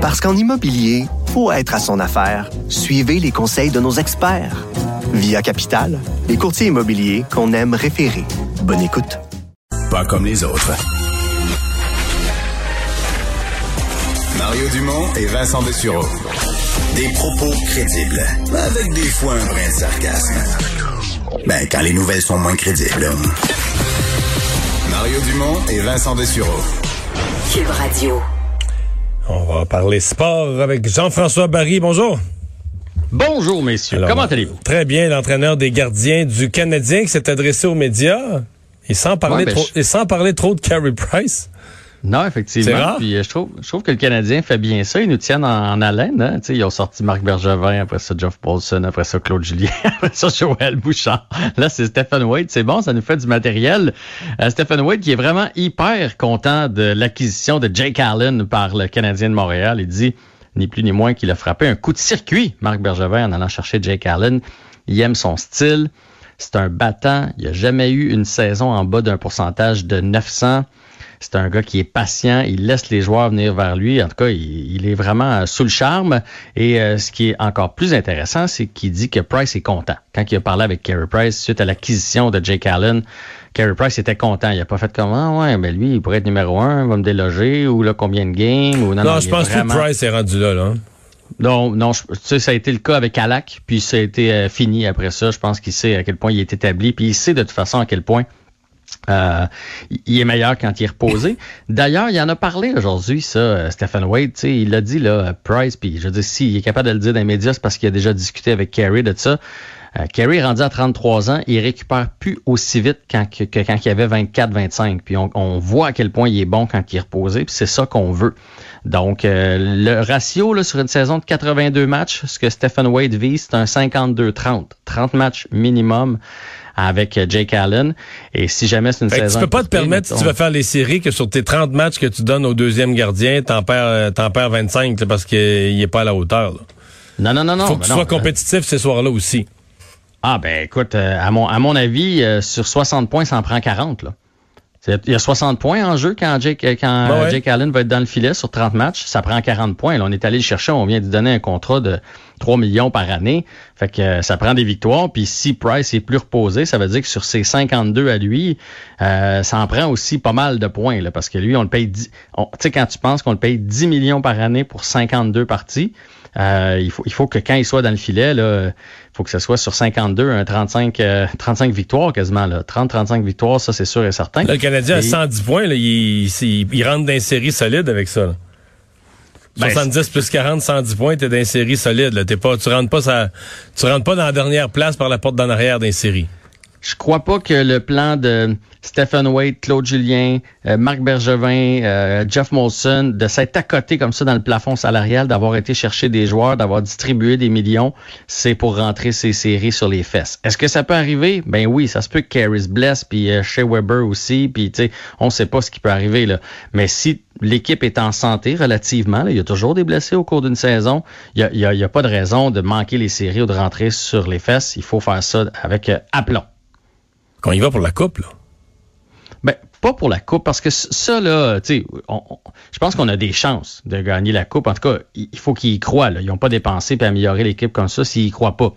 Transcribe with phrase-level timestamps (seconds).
[0.00, 1.04] Parce qu'en immobilier,
[1.34, 2.48] faut être à son affaire.
[2.70, 4.66] Suivez les conseils de nos experts.
[5.12, 8.24] Via Capital, les courtiers immobiliers qu'on aime référer.
[8.62, 9.18] Bonne écoute.
[9.90, 10.72] Pas comme les autres.
[14.38, 16.06] Mario Dumont et Vincent Dessureau.
[16.96, 18.24] Des propos crédibles,
[18.54, 20.34] avec des fois un brin de sarcasme.
[21.46, 23.10] Ben, quand les nouvelles sont moins crédibles.
[24.90, 26.60] Mario Dumont et Vincent Dessureau.
[27.52, 28.20] Cube Radio.
[29.32, 31.78] On va parler sport avec Jean-François Barry.
[31.80, 32.18] Bonjour.
[33.12, 33.98] Bonjour, messieurs.
[33.98, 34.58] Alors, Comment allez-vous?
[34.64, 38.42] Très bien, l'entraîneur des gardiens du Canadien qui s'est adressé aux médias.
[38.88, 41.49] Et sans parler, Ouais, ben, trop, je- et sans parler trop de Carey Price.
[42.02, 42.94] Non, effectivement.
[42.98, 45.00] Puis euh, je trouve, je trouve que le Canadien fait bien ça.
[45.00, 46.20] Ils nous tiennent en, en haleine.
[46.22, 46.40] Hein?
[46.40, 49.70] Tu sais, Ils ont sorti Marc Bergevin, après ça Jeff Paulson, après ça Claude Julien,
[49.84, 51.28] après ça Joël Bouchard.
[51.56, 52.50] Là, c'est Stephen Wade.
[52.50, 53.92] C'est bon, ça nous fait du matériel.
[54.40, 58.86] Euh, Stephen Wade qui est vraiment hyper content de l'acquisition de Jake Allen par le
[58.86, 59.80] Canadien de Montréal.
[59.80, 60.14] Il dit
[60.56, 63.48] ni plus ni moins qu'il a frappé un coup de circuit, Marc Bergevin, en allant
[63.48, 64.40] chercher Jake Allen.
[64.86, 65.90] Il aime son style.
[66.42, 67.28] C'est un battant.
[67.38, 70.64] Il n'a jamais eu une saison en bas d'un pourcentage de 900.
[71.22, 74.02] C'est un gars qui est patient, il laisse les joueurs venir vers lui.
[74.02, 76.22] En tout cas, il, il est vraiment euh, sous le charme.
[76.56, 79.96] Et euh, ce qui est encore plus intéressant, c'est qu'il dit que Price est content.
[80.14, 83.02] Quand il a parlé avec Carey Price suite à l'acquisition de Jake Allen,
[83.52, 84.48] Carey Price était content.
[84.50, 86.88] Il a pas fait comme ah ouais, ben lui, il pourrait être numéro un, il
[86.88, 89.04] va me déloger ou là combien de games ou non.
[89.04, 90.54] Non, non, je pense vraiment- que Price est rendu là.
[90.54, 90.72] là.
[91.38, 94.32] Non, non, tu sais, ça a été le cas avec Alak, puis ça a été
[94.32, 95.30] euh, fini après ça.
[95.30, 97.52] Je pense qu'il sait à quel point il est établi, puis il sait de toute
[97.52, 98.24] façon à quel point
[99.10, 99.46] euh,
[100.06, 101.36] il est meilleur quand il est reposé.
[101.68, 104.32] D'ailleurs, il en a parlé aujourd'hui, ça, euh, Stephen Wade.
[104.32, 106.92] tu sais, Il l'a dit, là, Price, puis je veux dire, s'il est capable de
[106.94, 109.38] le dire dans les médias, c'est parce qu'il a déjà discuté avec Kerry de ça.
[109.98, 113.58] Euh, Kerry est rendu à 33 ans, il récupère plus aussi vite quand, que, que
[113.60, 115.00] quand il avait 24-25.
[115.04, 117.54] Puis on, on voit à quel point il est bon quand il est reposé, puis
[117.54, 118.34] c'est ça qu'on veut.
[118.84, 123.14] Donc, euh, le ratio là, sur une saison de 82 matchs, ce que Stephen Wade
[123.14, 124.70] vise, c'est un 52-30.
[124.84, 126.18] 30 matchs minimum
[126.86, 127.94] avec euh, Jake Allen.
[128.34, 129.40] Et si jamais c'est une Fait que saison...
[129.40, 131.72] tu peux pas te permettre, si tu veux faire les séries, que sur tes 30
[131.72, 135.24] matchs que tu donnes au deuxième gardien, t'en perds, euh, t'en perds 25 là, parce
[135.24, 135.38] qu'il
[135.80, 136.52] est pas à la hauteur.
[136.52, 136.60] là.
[137.20, 137.66] Non, non, non, non.
[137.66, 139.46] Faut que ben tu non, sois euh, compétitif ces soirs-là aussi.
[140.22, 143.42] Ah, ben écoute, euh, à, mon, à mon avis, euh, sur 60 points, ça en
[143.42, 144.02] prend 40.
[144.02, 144.14] Là.
[144.88, 147.30] Il y a 60 points en jeu quand Jake, euh, quand Ben euh, ouais.
[147.30, 149.04] Jake Allen va être dans le filet sur 30 matchs.
[149.04, 149.98] Ça prend 40 points.
[149.98, 150.72] Là, on est allé le chercher.
[150.72, 151.98] On vient de lui donner un contrat de
[152.38, 153.44] 3 millions par année.
[153.76, 155.12] Fait que euh, ça prend des victoires.
[155.12, 158.56] Puis si Price est plus reposé, ça veut dire que sur ses 52 à lui,
[159.02, 161.02] euh, ça en prend aussi pas mal de points.
[161.02, 162.10] Là, parce que lui, on le paye 10.
[162.38, 165.44] on- Tu sais, quand tu penses qu'on le paye 10 millions par année pour 52
[165.44, 165.92] parties,
[166.38, 168.70] euh, il, faut, il faut que quand il soit dans le filet, là,
[169.20, 172.46] faut que ce soit sur 52, un 35, euh, 35 victoires quasiment.
[172.46, 172.62] Là.
[172.62, 174.44] 30-35 victoires, ça c'est sûr et certain.
[174.44, 175.66] Là, le Canadien Et- 110 points.
[175.66, 178.24] Là, il, il, il rentre dans une série solide avec ça.
[178.28, 178.34] là.
[179.58, 182.14] Ben, 70 plus 40, 110 points, t'es dans une série solide.
[182.14, 182.24] Là.
[182.24, 183.28] T'es pas, tu rentres pas ça,
[183.76, 186.26] tu rentres pas dans la dernière place par la porte d'en arrière d'une série.
[186.80, 192.24] Je crois pas que le plan de Stephen Wade, Claude Julien, euh, Marc Bergevin, euh,
[192.26, 196.08] Jeff Molson, de s'être à côté comme ça dans le plafond salarial, d'avoir été chercher
[196.08, 197.92] des joueurs, d'avoir distribué des millions,
[198.26, 200.38] c'est pour rentrer ces séries sur les fesses.
[200.42, 201.42] Est-ce que ça peut arriver?
[201.44, 204.72] Ben oui, ça se peut que Carey se blesse, puis euh, Shea Weber aussi, puis
[204.72, 206.40] tu sais, on sait pas ce qui peut arriver là.
[206.72, 210.40] Mais si l'équipe est en santé relativement, il y a toujours des blessés au cours
[210.40, 211.02] d'une saison,
[211.34, 214.28] il y a, a pas de raison de manquer les séries ou de rentrer sur
[214.28, 214.76] les fesses.
[214.76, 216.42] Il faut faire ça avec euh, aplomb.
[217.40, 218.28] Qu'on y va pour la coupe, là.
[219.42, 221.86] Ben, pas pour la coupe, parce que ça, là, tu sais,
[222.72, 224.66] je pense qu'on a des chances de gagner la coupe.
[224.66, 226.10] En tout cas, il il faut qu'ils y croient.
[226.10, 226.20] Là.
[226.20, 228.74] Ils n'ont pas dépensé pour améliorer l'équipe comme ça s'ils y croient pas.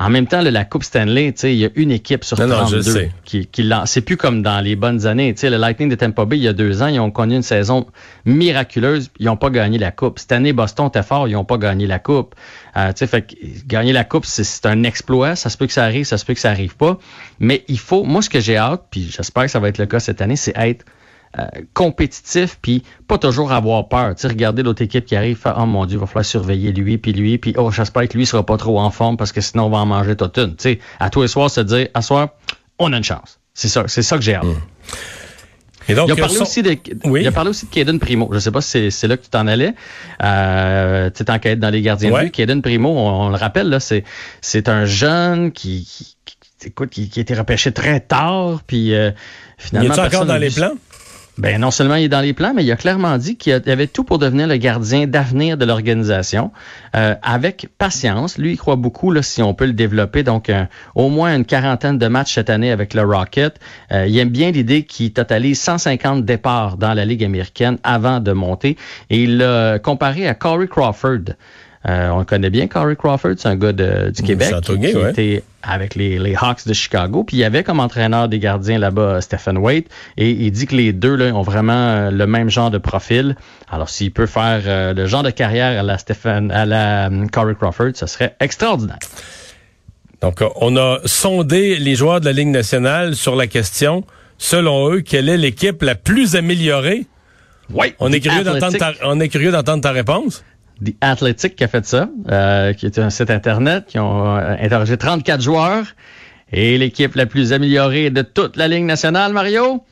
[0.00, 2.38] En même temps, là, la Coupe Stanley, tu sais, il y a une équipe sur
[2.38, 3.12] Non, non, 32 je sais.
[3.24, 3.82] qui, qui l'a.
[3.86, 5.34] C'est plus comme dans les bonnes années.
[5.34, 7.34] Tu sais, le Lightning de Tampa Bay, il y a deux ans, ils ont connu
[7.34, 7.86] une saison
[8.24, 9.10] miraculeuse.
[9.18, 10.18] Ils n'ont pas gagné la Coupe.
[10.18, 12.34] Cette année, Boston était fort, ils n'ont pas gagné la Coupe.
[12.76, 13.34] Euh, tu sais, fait que
[13.66, 15.34] gagner la Coupe, c'est- c'est un exploit.
[15.34, 16.98] Ça se peut que ça arrive, ça se peut que ça arrive pas.
[17.40, 19.86] Mais il faut, moi, ce que j'ai hâte, puis j'espère que ça va être le
[19.86, 20.84] cas cette année, c'est être
[21.38, 24.14] euh, compétitif, puis pas toujours avoir peur.
[24.14, 26.72] Tu sais, regarder l'autre équipe qui arrive, faire, oh mon Dieu, il va falloir surveiller
[26.72, 29.40] lui, puis lui, puis oh, j'espère que lui sera pas trop en forme parce que
[29.40, 30.56] sinon on va en manger toute une.
[30.56, 32.28] Tu sais, à tous les soirs, se dire, à soir,
[32.78, 33.38] on a une chance.
[33.52, 34.46] C'est ça, c'est ça que j'ai hâte.
[35.90, 37.22] Et donc, Il a, euh, parlé aussi de, Oui.
[37.22, 38.28] il a parlé aussi de Caden Primo.
[38.32, 39.74] Je sais pas si c'est- là que tu t'en allais.
[40.22, 42.20] Euh, tu es en quête dans les gardiens Ouais.
[42.20, 42.32] de but.
[42.32, 44.04] Caden Primo, on, on le rappelle, là, c'est,
[44.42, 48.60] c'est un jeune qui, qui, qui- écoute, qui, qui a été repêché très tard.
[48.66, 49.12] Puis euh,
[49.58, 50.72] il finalement, est encore dans les plans?
[51.38, 53.86] Ben non seulement il est dans les plans, mais il a clairement dit qu'il avait
[53.86, 56.50] tout pour devenir le gardien d'avenir de l'organisation.
[56.96, 60.24] Euh, avec patience, lui il croit beaucoup là, si on peut le développer.
[60.24, 60.50] Donc
[60.96, 63.60] au moins une quarantaine de matchs cette année avec le Rocket.
[63.92, 68.32] Euh, il aime bien l'idée qu'il totalise 150 départs dans la Ligue américaine avant de
[68.32, 68.76] monter.
[69.08, 71.36] Et il l'a comparé à Corey Crawford.
[71.86, 75.44] Euh, on le connaît bien, Corey Crawford, c'est un gars de, du Québec qui, était
[75.62, 77.22] avec les, les, Hawks de Chicago.
[77.22, 79.86] Puis il y avait comme entraîneur des gardiens là-bas Stephen Waite.
[80.16, 83.36] Et il dit que les deux là, ont vraiment euh, le même genre de profil.
[83.70, 87.54] Alors s'il peut faire euh, le genre de carrière à la Stephen, à la Corey
[87.54, 88.98] Crawford, ce serait extraordinaire.
[90.20, 94.04] Donc on a sondé les joueurs de la Ligue nationale sur la question,
[94.36, 97.06] selon eux, quelle est l'équipe la plus améliorée?
[97.72, 97.94] Oui.
[98.00, 100.42] On est curieux d'entendre ta, on est curieux d'entendre ta réponse.
[100.84, 104.56] The Athletic qui a fait ça, euh, qui est un site internet, qui ont euh,
[104.60, 105.84] interrogé 34 joueurs.
[106.52, 109.82] Et l'équipe la plus améliorée de toute la Ligue nationale, Mario?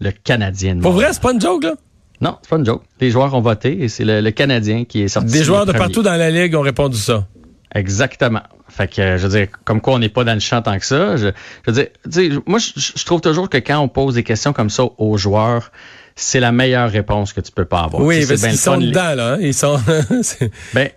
[0.00, 0.78] Le Canadien.
[0.80, 1.74] Pour vrai, c'est pas une joke, là?
[2.20, 2.82] Non, c'est pas une joke.
[3.00, 5.32] Les joueurs ont voté et c'est le, Canadien qui est sorti.
[5.32, 7.26] Des joueurs de partout dans la Ligue ont répondu ça.
[7.74, 8.42] Exactement.
[8.68, 10.86] Fait que, je veux dire, comme quoi on n'est pas dans le champ tant que
[10.86, 11.16] ça.
[11.16, 11.28] Je,
[11.66, 14.84] je veux dire, moi, je, trouve toujours que quand on pose des questions comme ça
[14.96, 15.72] aux joueurs,
[16.16, 18.02] c'est la meilleure réponse que tu peux pas avoir.
[18.02, 19.34] Oui, parce qu'ils sont dedans, là.
[19.34, 19.38] Hein.
[19.40, 19.78] Ils sont...
[20.74, 20.88] ben,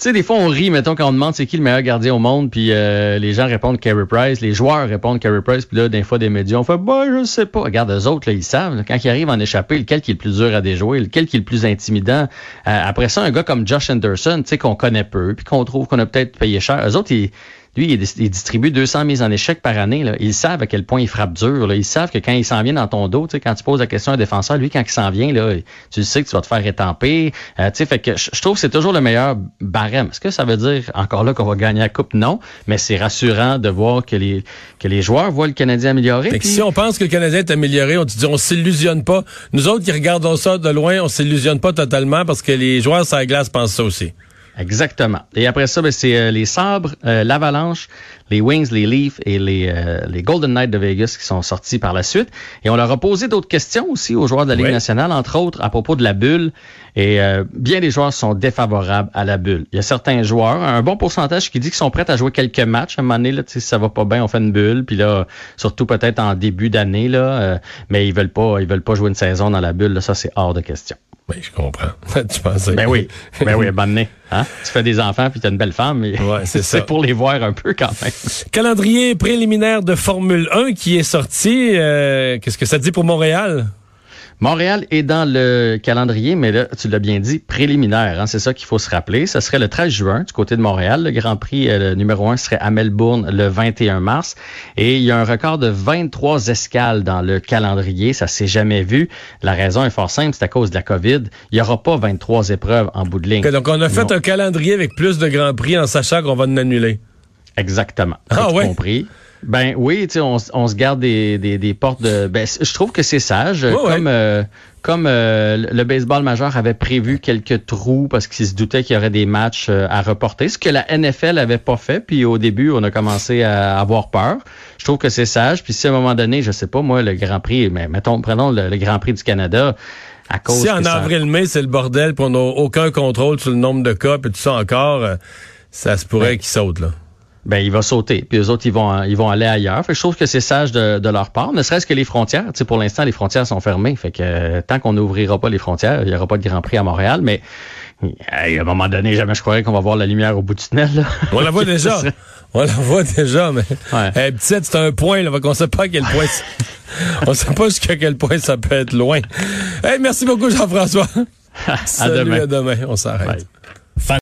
[0.00, 2.14] tu sais, des fois, on rit, mettons, quand on demande c'est qui le meilleur gardien
[2.14, 5.76] au monde, puis euh, les gens répondent Carey Price, les joueurs répondent Carey Price, puis
[5.76, 7.60] là, des fois, des médias, on fait, bah, je sais pas.
[7.60, 8.82] Regarde, eux autres, là, ils savent.
[8.88, 11.36] quand ils arrivent en échapper, lequel qui est le plus dur à déjouer, lequel qui
[11.36, 12.22] est le plus intimidant.
[12.22, 12.26] Euh,
[12.64, 15.86] après ça, un gars comme Josh Anderson, tu sais, qu'on connaît peu, puis qu'on trouve
[15.86, 17.30] qu'on a peut-être payé cher, eux autres, ils
[17.76, 20.02] lui, il, distribue 200 mises en échec par année.
[20.02, 20.16] Là.
[20.18, 21.68] Ils savent à quel point il frappe dur.
[21.68, 21.76] Là.
[21.76, 24.10] Ils savent que quand il s'en vient dans ton dos, quand tu poses la question
[24.10, 25.54] à un défenseur, lui, quand il s'en vient, là,
[25.90, 27.32] tu sais que tu vas te faire étamper.
[27.60, 30.08] Euh, fait que je trouve que c'est toujours le meilleur barème.
[30.10, 32.12] Est-ce que ça veut dire encore là qu'on va gagner la coupe?
[32.12, 32.40] Non.
[32.66, 34.42] Mais c'est rassurant de voir que les,
[34.80, 36.30] que les joueurs voient le Canadien amélioré.
[36.30, 36.48] Puis...
[36.48, 39.22] Si on pense que le Canadien est amélioré, on te dit on s'illusionne pas.
[39.52, 43.06] Nous autres qui regardons ça de loin, on s'illusionne pas totalement parce que les joueurs
[43.06, 44.12] sur la glace pensent ça aussi.
[44.60, 45.20] Exactement.
[45.34, 47.88] Et après ça, ben, c'est euh, les Sabres, euh, l'Avalanche,
[48.30, 51.78] les Wings, les Leafs et les, euh, les Golden Knights de Vegas qui sont sortis
[51.78, 52.28] par la suite.
[52.62, 55.38] Et on leur a posé d'autres questions aussi aux joueurs de la Ligue nationale, entre
[55.38, 56.52] autres à propos de la bulle.
[56.94, 57.20] Et
[57.54, 59.66] bien des joueurs sont défavorables à la bulle.
[59.72, 62.30] Il y a certains joueurs, un bon pourcentage qui dit qu'ils sont prêts à jouer
[62.30, 62.98] quelques matchs.
[62.98, 64.84] À un moment donné, là, si ça va pas bien, on fait une bulle.
[64.84, 65.26] Puis là,
[65.56, 69.14] surtout peut-être en début d'année, là, mais ils veulent pas, ils veulent pas jouer une
[69.14, 69.92] saison dans la bulle.
[69.92, 70.96] Là, ça, c'est hors de question.
[71.30, 71.90] Oui, je comprends.
[72.28, 72.74] tu pensais.
[72.74, 73.06] Ben oui.
[73.44, 74.08] Ben oui, bonne année.
[74.32, 74.44] Hein?
[74.64, 77.12] Tu fais des enfants puis tu as une belle femme, mais ouais, c'est pour les
[77.12, 78.12] voir un peu quand même.
[78.50, 81.72] Calendrier préliminaire de Formule 1 qui est sorti.
[81.74, 83.66] Euh, qu'est-ce que ça dit pour Montréal?
[84.42, 88.18] Montréal est dans le calendrier, mais là, tu l'as bien dit, préliminaire.
[88.18, 89.26] Hein, c'est ça qu'il faut se rappeler.
[89.26, 91.02] Ce serait le 13 juin du côté de Montréal.
[91.04, 94.36] Le Grand Prix euh, numéro 1 serait à Melbourne le 21 mars.
[94.78, 98.14] Et il y a un record de 23 escales dans le calendrier.
[98.14, 99.10] Ça s'est jamais vu.
[99.42, 101.24] La raison est fort simple, c'est à cause de la COVID.
[101.52, 103.42] Il n'y aura pas 23 épreuves en bout de ligne.
[103.42, 106.44] donc, on a fait un calendrier avec plus de Grands Prix en sachant qu'on va
[106.46, 106.98] en annuler.
[107.58, 108.16] Exactement.
[108.30, 108.66] Ah, ouais?
[108.66, 109.06] compris?
[109.42, 112.26] Ben oui, tu sais, on, on, se garde des, des, des portes de.
[112.26, 113.66] Ben, je trouve que c'est sage.
[113.70, 114.42] comme euh,
[114.82, 118.96] comme euh, le baseball majeur avait prévu quelques trous parce qu'il se doutait qu'il y
[118.96, 122.00] aurait des matchs euh, à reporter, ce que la NFL avait pas fait.
[122.00, 124.38] Puis au début, on a commencé à avoir peur.
[124.78, 125.62] Je trouve que c'est sage.
[125.62, 128.20] Puis si à un moment donné, je sais pas moi, le Grand Prix, mais mettons,
[128.20, 129.76] prenons le, Grand Prix du Canada.
[130.28, 133.56] À cause si en avril-mai, c'est le bordel, puis on n'a aucun contrôle sur le
[133.56, 135.04] nombre de cas, puis tout ça encore,
[135.72, 136.90] ça se pourrait qu'il saute là
[137.46, 138.24] ben il va sauter.
[138.28, 139.84] Puis les autres, ils vont ils vont aller ailleurs.
[139.84, 141.52] Fait que je trouve que c'est sage de, de, leur part.
[141.52, 142.44] Ne serait-ce que les frontières.
[142.46, 143.96] Tu sais, pour l'instant, les frontières sont fermées.
[143.96, 146.60] Fait que euh, tant qu'on n'ouvrira pas les frontières, il n'y aura pas de Grand
[146.60, 147.20] Prix à Montréal.
[147.22, 147.40] Mais
[148.28, 150.66] à un moment donné, jamais je croirais qu'on va voir la lumière au bout du
[150.68, 151.06] tunnel.
[151.32, 152.00] On la voit déjà.
[152.52, 154.34] On la voit déjà, mais ouais.
[154.38, 156.24] c'est un point, là, qu'on sait pas à quel point
[157.26, 159.20] on sait pas jusqu'à quel point ça peut être loin.
[159.84, 161.06] Hey, merci beaucoup, Jean-François.
[161.98, 162.42] à demain.
[162.42, 162.76] À demain.
[162.88, 163.46] On s'arrête.